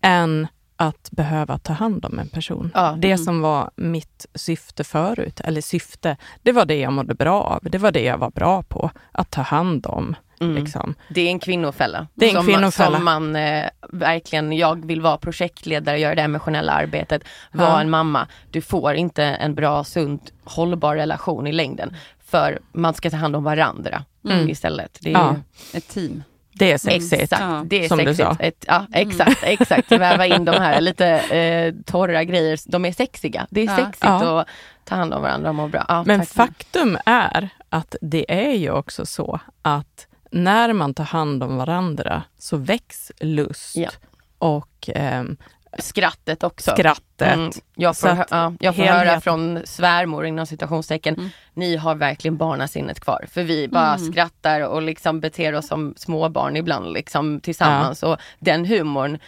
[0.00, 2.70] än att behöva ta hand om en person.
[2.74, 3.18] Ja, Det mm.
[3.18, 7.60] som var mitt syfte förut, eller syfte, det var det jag mådde bra av.
[7.62, 10.16] Det var det jag var bra på, att ta hand om.
[10.40, 10.54] Mm.
[10.64, 10.94] Liksom.
[11.08, 12.06] Det är en kvinnofälla.
[12.14, 12.96] Det är en som, kvinnofälla.
[12.96, 17.80] Som man eh, verkligen, jag vill vara projektledare, göra det emotionella arbetet, vara Ja.
[17.80, 18.26] en mamma.
[18.50, 21.96] Du får inte en bra, sund, hållbar relation i längden.
[22.26, 24.48] För man ska ta hand om varandra Mm.
[24.48, 24.98] istället.
[25.00, 25.36] Det är Ja.
[25.72, 26.22] ju- Ett team.
[26.56, 27.22] Det är sexigt.
[27.22, 28.36] Exakt, Ja, det är som du sexigt.
[28.38, 28.44] sa.
[28.44, 29.92] Ett, ja, exakt, exakt.
[29.92, 32.58] Väva in de här lite eh, torra grejer.
[32.66, 33.46] De är sexiga.
[33.50, 33.76] Det är Ja.
[33.76, 34.40] sexigt Ja.
[34.40, 34.48] att
[34.84, 35.84] ta hand om varandra och må bra.
[35.88, 41.42] Ja, Men faktum är att det är ju också så att när man tar hand
[41.42, 43.90] om varandra så väcks lust Ja.
[44.38, 45.36] och ehm,
[45.78, 46.70] Skrattet också.
[46.70, 47.34] skrattet.
[47.34, 51.30] Mm, jag får, att ja, jag får höra från svärmor inom citationstecken, Mm.
[51.54, 53.24] ni har verkligen barnasinnet kvar.
[53.30, 54.12] För vi bara Mm.
[54.12, 58.02] skrattar och liksom beter oss som småbarn ibland liksom tillsammans.
[58.02, 59.18] Och den humorn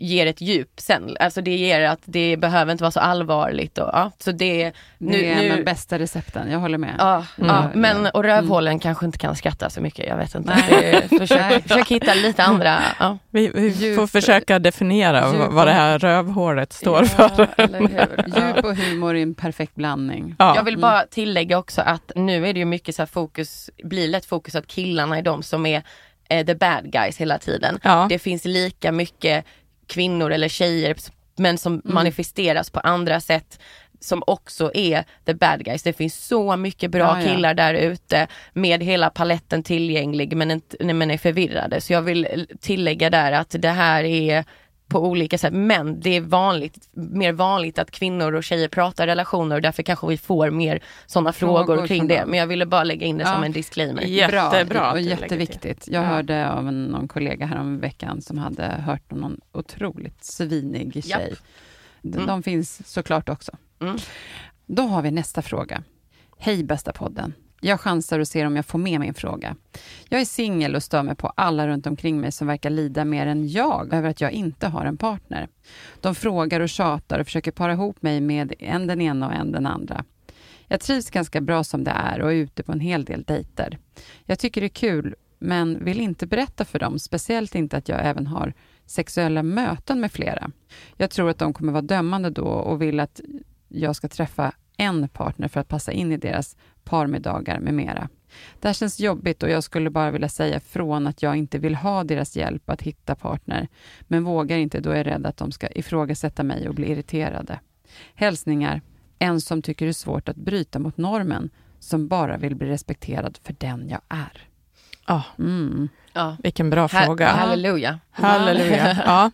[0.00, 1.16] ger ett djup sen.
[1.20, 3.78] Alltså det ger att det behöver inte vara så allvarligt.
[3.78, 6.94] Och, ja, så det, nu, Det är nu, de bästa recepten, jag håller med.
[6.98, 7.50] Ja, Mm.
[7.50, 10.52] ja, men och rövhålen kanske inte kan skratta så mycket, jag vet inte.
[11.18, 12.78] Försök, försök hitta lite andra.
[12.98, 13.18] Ja.
[13.30, 17.48] Vi, vi Djup- får försöka definiera djup- vad- det här rövhålet står Ja, för.
[17.56, 18.24] eller hur?
[18.36, 18.46] Ja.
[18.56, 20.34] Djup och humor i en perfekt blandning.
[20.38, 20.56] Ja.
[20.56, 24.08] Jag vill bara tillägga också att nu är det ju mycket så här fokus, blir
[24.08, 25.82] lätt fokus att killarna är de som är
[26.30, 27.78] eh, the bad guys hela tiden.
[27.82, 28.06] Ja.
[28.08, 29.44] Det finns lika mycket
[29.88, 30.96] kvinnor eller tjejer
[31.36, 31.94] men som Mm.
[31.94, 33.58] manifesteras på andra sätt
[34.00, 35.82] som också är the bad guys.
[35.82, 37.26] Det finns så mycket bra ja.
[37.26, 41.80] killar där ute med hela paletten tillgänglig men, inte, men är förvirrade.
[41.80, 44.44] Så jag vill tillägga där att det här är
[44.88, 49.56] på olika sätt men det är vanligt, mer vanligt att kvinnor och tjejer pratar relationer
[49.56, 52.24] och därför kanske vi får mer sådana frågor, Frågor kring det.
[52.26, 53.34] Men jag ville bara lägga in det Ja.
[53.34, 54.02] som en disclaimer.
[54.02, 55.88] Jättebra Bra och jätteviktigt.
[55.88, 56.06] Jag Ja.
[56.08, 61.04] hörde av en, någon kollega här om veckan som hade hört om någon otroligt svinig
[61.04, 61.34] tjej.
[62.02, 62.26] De, Mm.
[62.26, 63.52] de finns såklart också.
[63.80, 63.96] Mm.
[64.66, 65.82] Då har vi nästa fråga.
[66.38, 67.32] Hej bästa podden.
[67.60, 69.56] Jag chansar och ser om jag får med min fråga.
[70.08, 73.26] Jag är singel och stör mig på alla runt omkring mig som verkar lida mer
[73.26, 75.48] än jag över att jag inte har en partner.
[76.00, 79.52] De frågar och tjatar och försöker para ihop mig med en den ena och en
[79.52, 80.04] den andra.
[80.66, 83.78] Jag trivs ganska bra som det är och är ute på en hel del dejter.
[84.24, 88.06] Jag tycker det är kul, men vill inte berätta för dem, speciellt inte att jag
[88.06, 88.54] även har
[88.86, 90.50] sexuella möten med flera.
[90.96, 93.20] Jag tror att de kommer vara dömande då och vill att
[93.68, 96.56] jag ska träffa en partner för att passa in i deras
[96.88, 98.08] parmiddagar med mera.
[98.60, 101.74] Det här känns jobbigt och jag skulle bara vilja säga ifrån att jag inte vill
[101.74, 103.68] ha deras hjälp att hitta partner,
[104.00, 107.60] men vågar inte då jag är rädd att de ska ifrågasätta mig och bli irriterade.
[108.14, 108.80] Hälsningar,
[109.18, 113.38] en som tycker det är svårt att bryta mot normen, som bara vill bli respekterad
[113.42, 114.42] för den jag är.
[115.06, 115.88] Ja, Mm.
[116.12, 116.36] Ja.
[116.42, 117.28] vilken bra Ha- fråga.
[117.28, 117.98] Halleluja.
[118.10, 119.02] Halleluja.
[119.06, 119.30] Ja.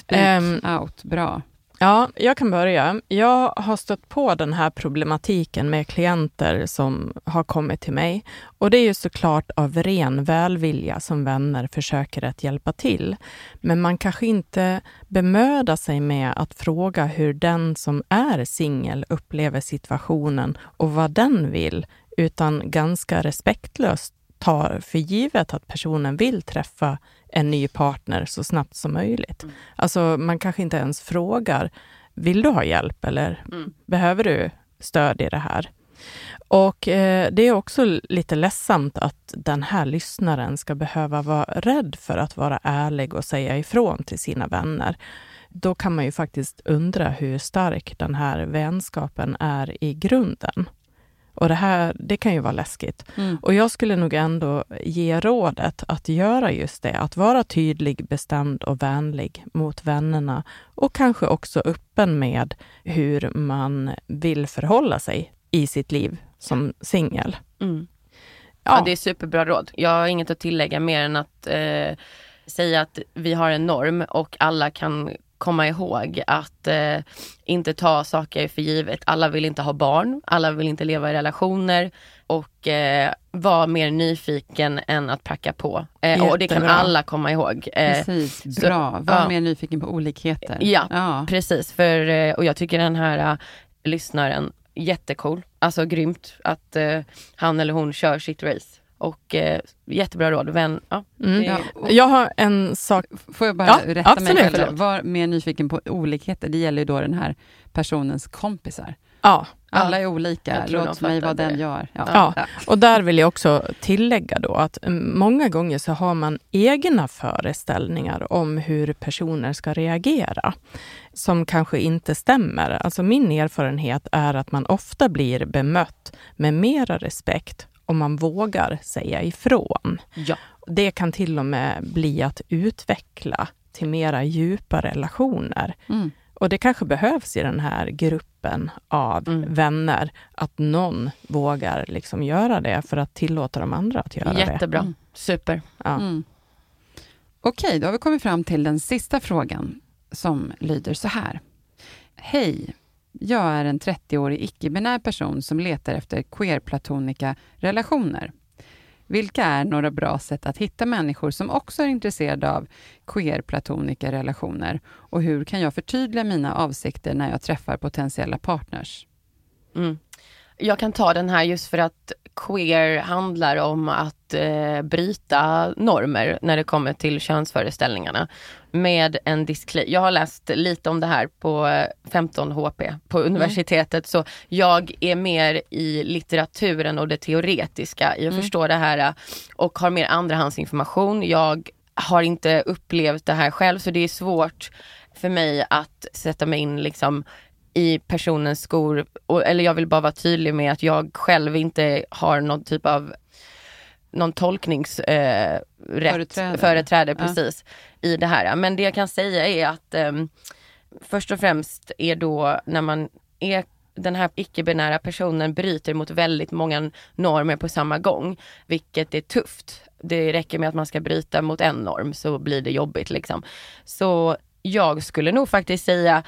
[0.00, 1.42] Speak Ehm, out, bra.
[1.78, 3.00] Ja, jag kan börja.
[3.08, 8.24] Jag har stött på den här problematiken med klienter som har kommit till mig.
[8.58, 13.16] Och det är ju såklart av ren välvilja som vänner försöker att hjälpa till.
[13.60, 19.60] Men man kanske inte bemödar sig med att fråga hur den som är singel upplever
[19.60, 26.98] situationen och vad den vill, utan ganska respektlöst tar för givet att personen vill träffa
[27.28, 29.44] en ny partner så snabbt som möjligt.
[29.76, 31.70] Alltså man kanske inte ens frågar,
[32.14, 33.72] vill du ha hjälp eller Mm.
[33.86, 35.70] behöver du stöd i det här?
[36.48, 41.96] Och eh, det är också lite ledsamt att den här lyssnaren ska behöva vara rädd
[42.00, 44.96] för att vara ärlig och säga ifrån till sina vänner.
[45.48, 50.68] Då kan man ju faktiskt undra hur stark den här vänskapen är i grunden.
[51.34, 53.04] Och det här, det kan ju vara läskigt.
[53.16, 53.38] Mm.
[53.42, 58.62] Och jag skulle nog ändå ge rådet att göra just det, att vara tydlig, bestämd
[58.62, 65.66] och vänlig mot vännerna och kanske också öppen med hur man vill förhålla sig i
[65.66, 67.36] sitt liv som singel.
[67.60, 67.86] Mm.
[68.64, 68.82] Ja.
[68.84, 69.70] det är superbra råd.
[69.74, 71.96] Jag har inget att tillägga mer än att eh,
[72.46, 76.98] säga att vi har en norm och alla kan komma ihåg att eh,
[77.44, 79.00] inte ta saker för givet.
[79.06, 81.90] Alla vill inte ha barn, alla vill inte leva i relationer
[82.26, 85.86] och eh, vara mer nyfiken än att pracka på.
[86.00, 87.68] Eh, och det kan alla komma ihåg.
[87.72, 88.90] Eh, Precis, bra.
[89.00, 89.28] Var ja.
[89.28, 90.58] mer nyfiken på olikheter.
[90.60, 90.86] Ja.
[90.90, 91.26] ja.
[91.28, 93.38] Precis, för, eh, och jag tycker den här uh,
[93.84, 95.42] lyssnaren, jättecool.
[95.58, 97.00] Alltså grymt att eh,
[97.36, 98.80] han eller hon kör sitt race.
[99.04, 100.48] Och eh, jättebra råd.
[100.50, 101.40] Vän, ja, Mm.
[101.40, 104.76] det- Ja, och- Jag har en sak Får jag bara Ja, rätta absolut, mig själv?
[104.78, 106.48] Var mer nyfiken på olikheter.
[106.48, 107.34] Det gäller ju då den här
[107.72, 108.94] personens kompisar.
[109.22, 110.64] Ja, Alla är olika.
[110.68, 111.88] Låt mig vara den jag är.
[111.92, 112.34] Ja.
[112.66, 117.08] och där vill jag också tillägga då att mm, många gånger så har man egna
[117.08, 120.52] föreställningar om hur personer ska reagera
[121.12, 122.70] som kanske inte stämmer.
[122.70, 128.78] Alltså min erfarenhet är att man ofta blir bemött med mera respekt om man vågar
[128.82, 130.00] säga ifrån.
[130.14, 130.36] ja.
[130.66, 135.74] Det kan till och med bli att utveckla till mera djupa relationer.
[135.88, 136.10] Mm.
[136.34, 139.54] Och det kanske behövs i den här gruppen av Mm.
[139.54, 144.40] vänner, att någon vågar liksom göra det för att tillåta de andra att göra det.
[144.40, 144.80] Jättebra.
[144.80, 144.94] Mm.
[145.14, 145.62] Super.
[145.84, 145.94] Ja.
[145.94, 146.24] Mm.
[147.40, 149.80] Okej, då har vi kommit fram till den sista frågan
[150.12, 151.40] som lyder så här.
[152.16, 152.74] Hej,
[153.20, 158.32] jag är en 30-årig icke-binär person som letar efter queer-platonika relationer.
[159.06, 162.66] Vilka är några bra sätt att hitta människor som också är intresserade av
[163.06, 164.80] queer-platonika relationer?
[164.86, 169.06] Och hur kan jag förtydliga mina avsikter när jag träffar potentiella partners?
[169.76, 169.98] Mm.
[170.56, 176.38] Jag kan ta den här just för att queer handlar om att eh, bryta normer
[176.42, 178.28] när det kommer till könsföreställningarna.
[178.70, 179.92] Med en disclaimer.
[179.92, 184.92] Jag har läst lite om det här på eh, 15 HP på universitetet så jag
[185.00, 189.12] är mer i litteraturen och det teoretiska i att förstå det här eh,
[189.56, 191.22] och har mer andrahandsinformation.
[191.22, 194.70] Jag har inte upplevt det här själv så det är svårt
[195.14, 197.24] för mig att sätta mig in liksom
[197.74, 202.04] i personens skor, och, eller jag vill bara vara tydlig med att jag själv inte
[202.08, 203.14] har någon typ av
[204.10, 205.60] någon tolknings eh,
[206.58, 207.26] företräde Ja.
[207.26, 207.64] precis
[208.00, 208.56] i det här.
[208.56, 210.28] Men det jag kan säga är att ehm,
[211.00, 213.08] först och främst är då när man
[213.40, 213.64] är
[213.94, 219.82] den här icke-binära personen bryter mot väldigt många normer på samma gång, vilket är tufft.
[220.02, 223.42] Det räcker med att man ska bryta mot en norm så blir det jobbigt liksom.
[223.84, 226.22] Så jag skulle nog faktiskt säga,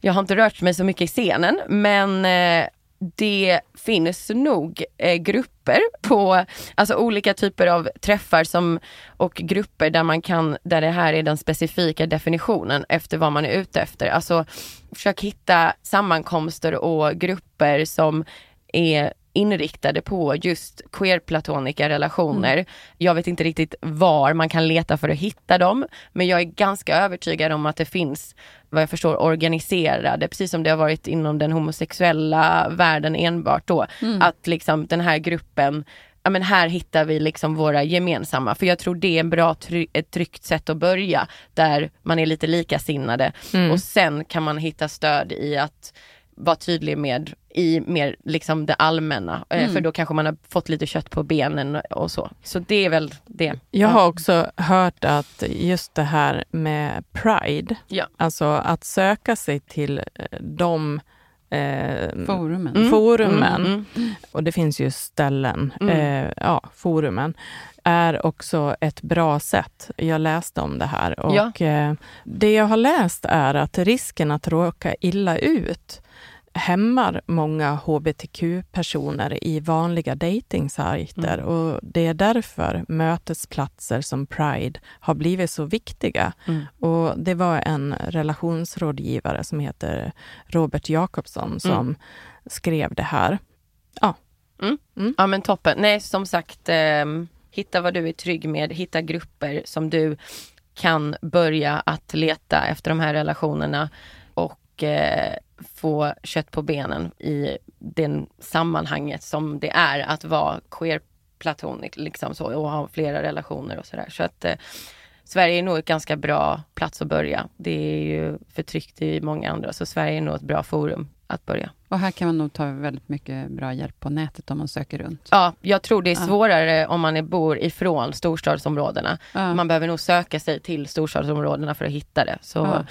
[0.00, 2.68] jag har inte rört mig så mycket i scenen, men eh,
[2.98, 6.44] det finns nog eh, grupper på,
[6.74, 8.80] alltså olika typer av träffar som,
[9.16, 13.44] och grupper där man kan, där det här är den specifika definitionen efter vad man
[13.44, 14.06] är ute efter.
[14.06, 14.44] Alltså
[14.92, 18.24] försök hitta sammankomster och grupper som
[18.72, 22.64] är inriktade på just queer-platonika relationer.
[22.98, 26.44] Jag vet inte riktigt var man kan leta för att hitta dem, men jag är
[26.44, 28.34] ganska övertygad om att det finns,
[28.70, 33.86] vad jag förstår, organiserade, precis som det har varit inom den homosexuella världen enbart då,
[34.20, 35.84] att liksom den här gruppen
[36.22, 39.54] Ja men här hittar vi liksom våra gemensamma, för jag tror det är en bra
[39.54, 43.32] try- ett tryggt sätt att börja, där man är lite likasinnade.
[43.72, 45.92] Och sen kan man hitta stöd i att
[46.40, 50.68] vara tydlig med i mer liksom det allmänna, eh, för då kanske man har fått
[50.68, 52.30] lite kött på benen och så.
[52.42, 53.54] Så det är väl det.
[53.70, 58.04] Jag har också hört att just det här med Pride, Ja.
[58.16, 61.00] alltså att söka sig till eh, de
[61.50, 62.90] eh, Forumen.
[62.90, 64.14] forumen, Mm, mm.
[64.32, 65.96] och det finns ju ställen, Mm.
[66.26, 67.34] eh, ja, forumen,
[67.84, 69.90] är också ett bra sätt.
[69.96, 71.52] Jag läste om det här och Ja.
[71.66, 71.92] eh,
[72.24, 76.02] det jag har läst är att risken att råka illa ut
[76.58, 85.50] hämmar många hbtq-personer i vanliga dejtingsajter och det är därför mötesplatser som Pride har blivit
[85.50, 86.32] så viktiga.
[86.46, 86.64] Mm.
[86.80, 90.12] Och det var en relationsrådgivare som heter
[90.46, 91.96] Robert Jakobsson som
[92.46, 93.38] skrev det här.
[95.16, 95.78] Ja men toppen.
[95.78, 100.16] Nej som sagt, ehm, hitta vad du är trygg med, hitta grupper som du
[100.74, 103.90] kan börja att leta efter de här relationerna
[104.34, 105.36] och eh,
[105.74, 111.00] få kött på benen i den sammanhanget som det är att vara queer
[111.38, 114.06] platonic liksom så och ha flera relationer och sådär.
[114.10, 114.54] Så att eh,
[115.24, 117.48] Sverige är nog ett ganska bra plats att börja.
[117.56, 121.46] Det är ju förtryckt i många andra så Sverige är nog ett bra forum att
[121.46, 121.70] börja.
[121.88, 124.98] Och här kan man nog ta väldigt mycket bra hjälp på nätet om man söker
[124.98, 125.28] runt.
[125.30, 126.26] Ja, jag tror det är Ja.
[126.26, 129.18] svårare om man är, bor ifrån storstadsområdena.
[129.34, 129.54] Ja.
[129.54, 132.38] Man behöver nog söka sig till storstadsområdena för att hitta det.
[132.42, 132.84] Så, Ja.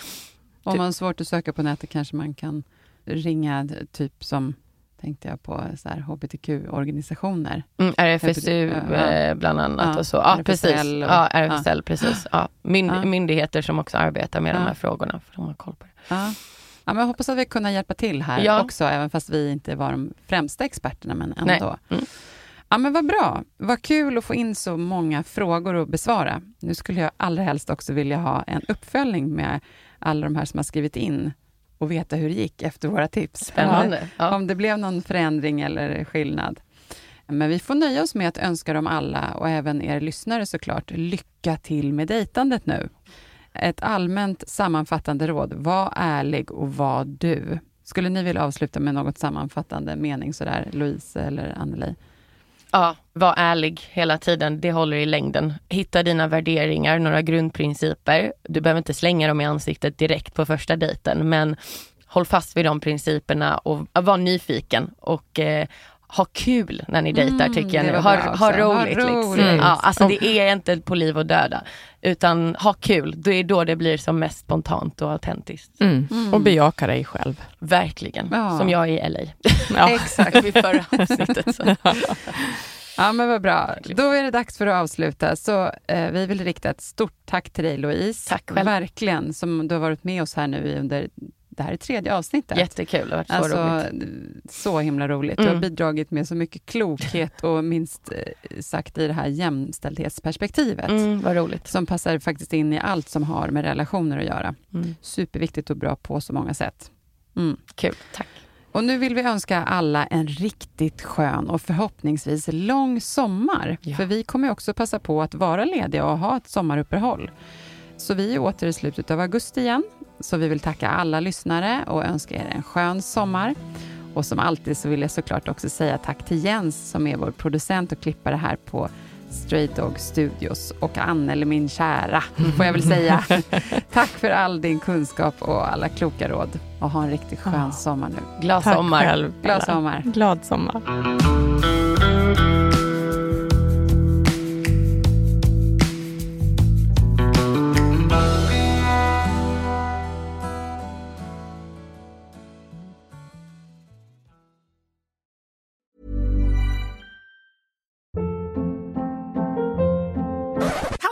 [0.72, 2.64] Om man har svårt att söka på nätet kanske man kan
[3.06, 4.54] ringa typ som,
[5.02, 7.64] tänkte jag på, så här hbtq-organisationer.
[7.78, 8.96] mm, RFSU Ja.
[8.96, 10.18] eh, bland annat Ja, och så.
[10.18, 10.84] Ja, RFSL precis.
[10.84, 12.28] och- Ja, RFSL, precis.
[12.32, 12.50] Ja.
[12.62, 13.06] Myn, Ja.
[13.06, 14.60] Myndigheter som också arbetar med Ja.
[14.60, 16.16] de här frågorna, för de har koll på det.
[16.16, 16.34] Ja.
[16.86, 18.62] Ja, men jag hoppas att vi kunna hjälpa till här Ja.
[18.62, 21.78] också, även fast vi inte var de främsta experterna, men ändå.
[21.90, 22.04] Mm.
[22.70, 23.44] Ja, men vad bra.
[23.58, 26.42] Vad kul att få in så många frågor att besvara.
[26.60, 29.60] Nu skulle jag allra helst också vilja ha en uppföljning med
[30.00, 31.34] alla de här som har skrivit in
[31.78, 33.40] och veta hur det gick efter våra tips.
[33.40, 34.08] Spännande.
[34.18, 34.36] Ja.
[34.36, 36.60] Om det blev någon förändring eller skillnad.
[37.28, 40.92] Men vi får nöja oss med att önska dem alla och även er lyssnare såklart
[40.92, 42.90] lycka till med dejtandet nu.
[43.54, 47.60] Ett allmänt sammanfattande råd, var ärlig och var du.
[47.84, 51.96] Skulle ni vilja avsluta med något sammanfattande mening sådär, Louise eller Anneli?
[52.72, 55.54] Ja, var ärlig hela tiden, det håller i längden.
[55.70, 58.34] Hitta dina värderingar, några grundprinciper.
[58.44, 61.56] Du behöver inte slänga dem i ansiktet direkt på första dejten, men
[62.06, 65.68] håll fast vid de principerna och var nyfiken och eh,
[66.08, 67.96] ha kul när ni dejtar Mm, tycker jag nu.
[67.96, 68.44] Ha, bra ha också.
[68.44, 68.96] Ha roligt.
[68.98, 69.16] Liksom.
[69.16, 69.46] roligt.
[69.46, 71.64] Ja, alltså det är inte på liv och döda,
[72.02, 73.14] utan ha kul.
[73.18, 75.82] Det är då det blir som mest spontant och autentiskt.
[75.82, 76.34] Mm.
[76.34, 77.42] Och bejaka dig själv.
[77.60, 78.58] Verkligen, Ja.
[78.58, 79.20] som jag i LA.
[79.76, 79.90] Ja.
[79.96, 80.44] Exakt.
[80.44, 81.56] vid förra avsnittet.
[81.56, 81.76] Så.
[82.98, 83.76] Ja, men vad bra.
[83.84, 85.36] Då är det dags för att avsluta.
[85.36, 88.30] Så eh, vi vill rikta ett stort tack till dig, Louise.
[88.30, 88.66] Tack själv.
[88.66, 91.08] Verkligen, som du har varit med oss här nu under
[91.58, 92.58] det här är tredje avsnittet.
[92.58, 94.52] Jättekul, det har varit så Alltså, roligt.
[94.52, 95.38] så himla roligt.
[95.38, 95.62] Du har Mm.
[95.62, 100.90] bidragit med så mycket klokhet och minst eh, sagt i det här jämställdhetsperspektivet.
[100.90, 101.68] Mm, vad roligt.
[101.68, 104.56] Som passar faktiskt in i allt som har med relationer att göra.
[104.74, 104.96] Mm.
[105.02, 106.92] Superviktigt och bra på så många sätt.
[107.36, 107.58] Mm.
[107.76, 108.28] Kul, tack.
[108.72, 113.78] Och nu vill vi önska alla en riktigt skön och förhoppningsvis lång sommar.
[113.82, 113.96] Ja.
[113.98, 117.32] För vi kommer också passa på att vara lediga och ha ett sommaruppehåll.
[117.98, 119.84] Så vi är åter i slutet av augusti igen.
[120.20, 123.56] Så vi vill tacka alla lyssnare och önska er en skön sommar.
[124.14, 127.32] Och som alltid så vill jag såklart också säga tack till Jens som är vår
[127.32, 128.90] producent och klippare här på
[129.30, 132.24] Straight Dog Studios och Anneli min kära,
[132.58, 133.24] får jag väl säga.
[133.94, 136.50] Tack för all din kunskap och alla kloka råd.
[136.80, 137.72] Och ha en riktigt skön Ja.
[137.72, 138.42] sommar nu.
[138.42, 139.00] Glad Tack sommar.
[139.04, 139.34] själv.
[139.42, 140.02] Glad sommar.
[140.06, 140.82] Glad sommar.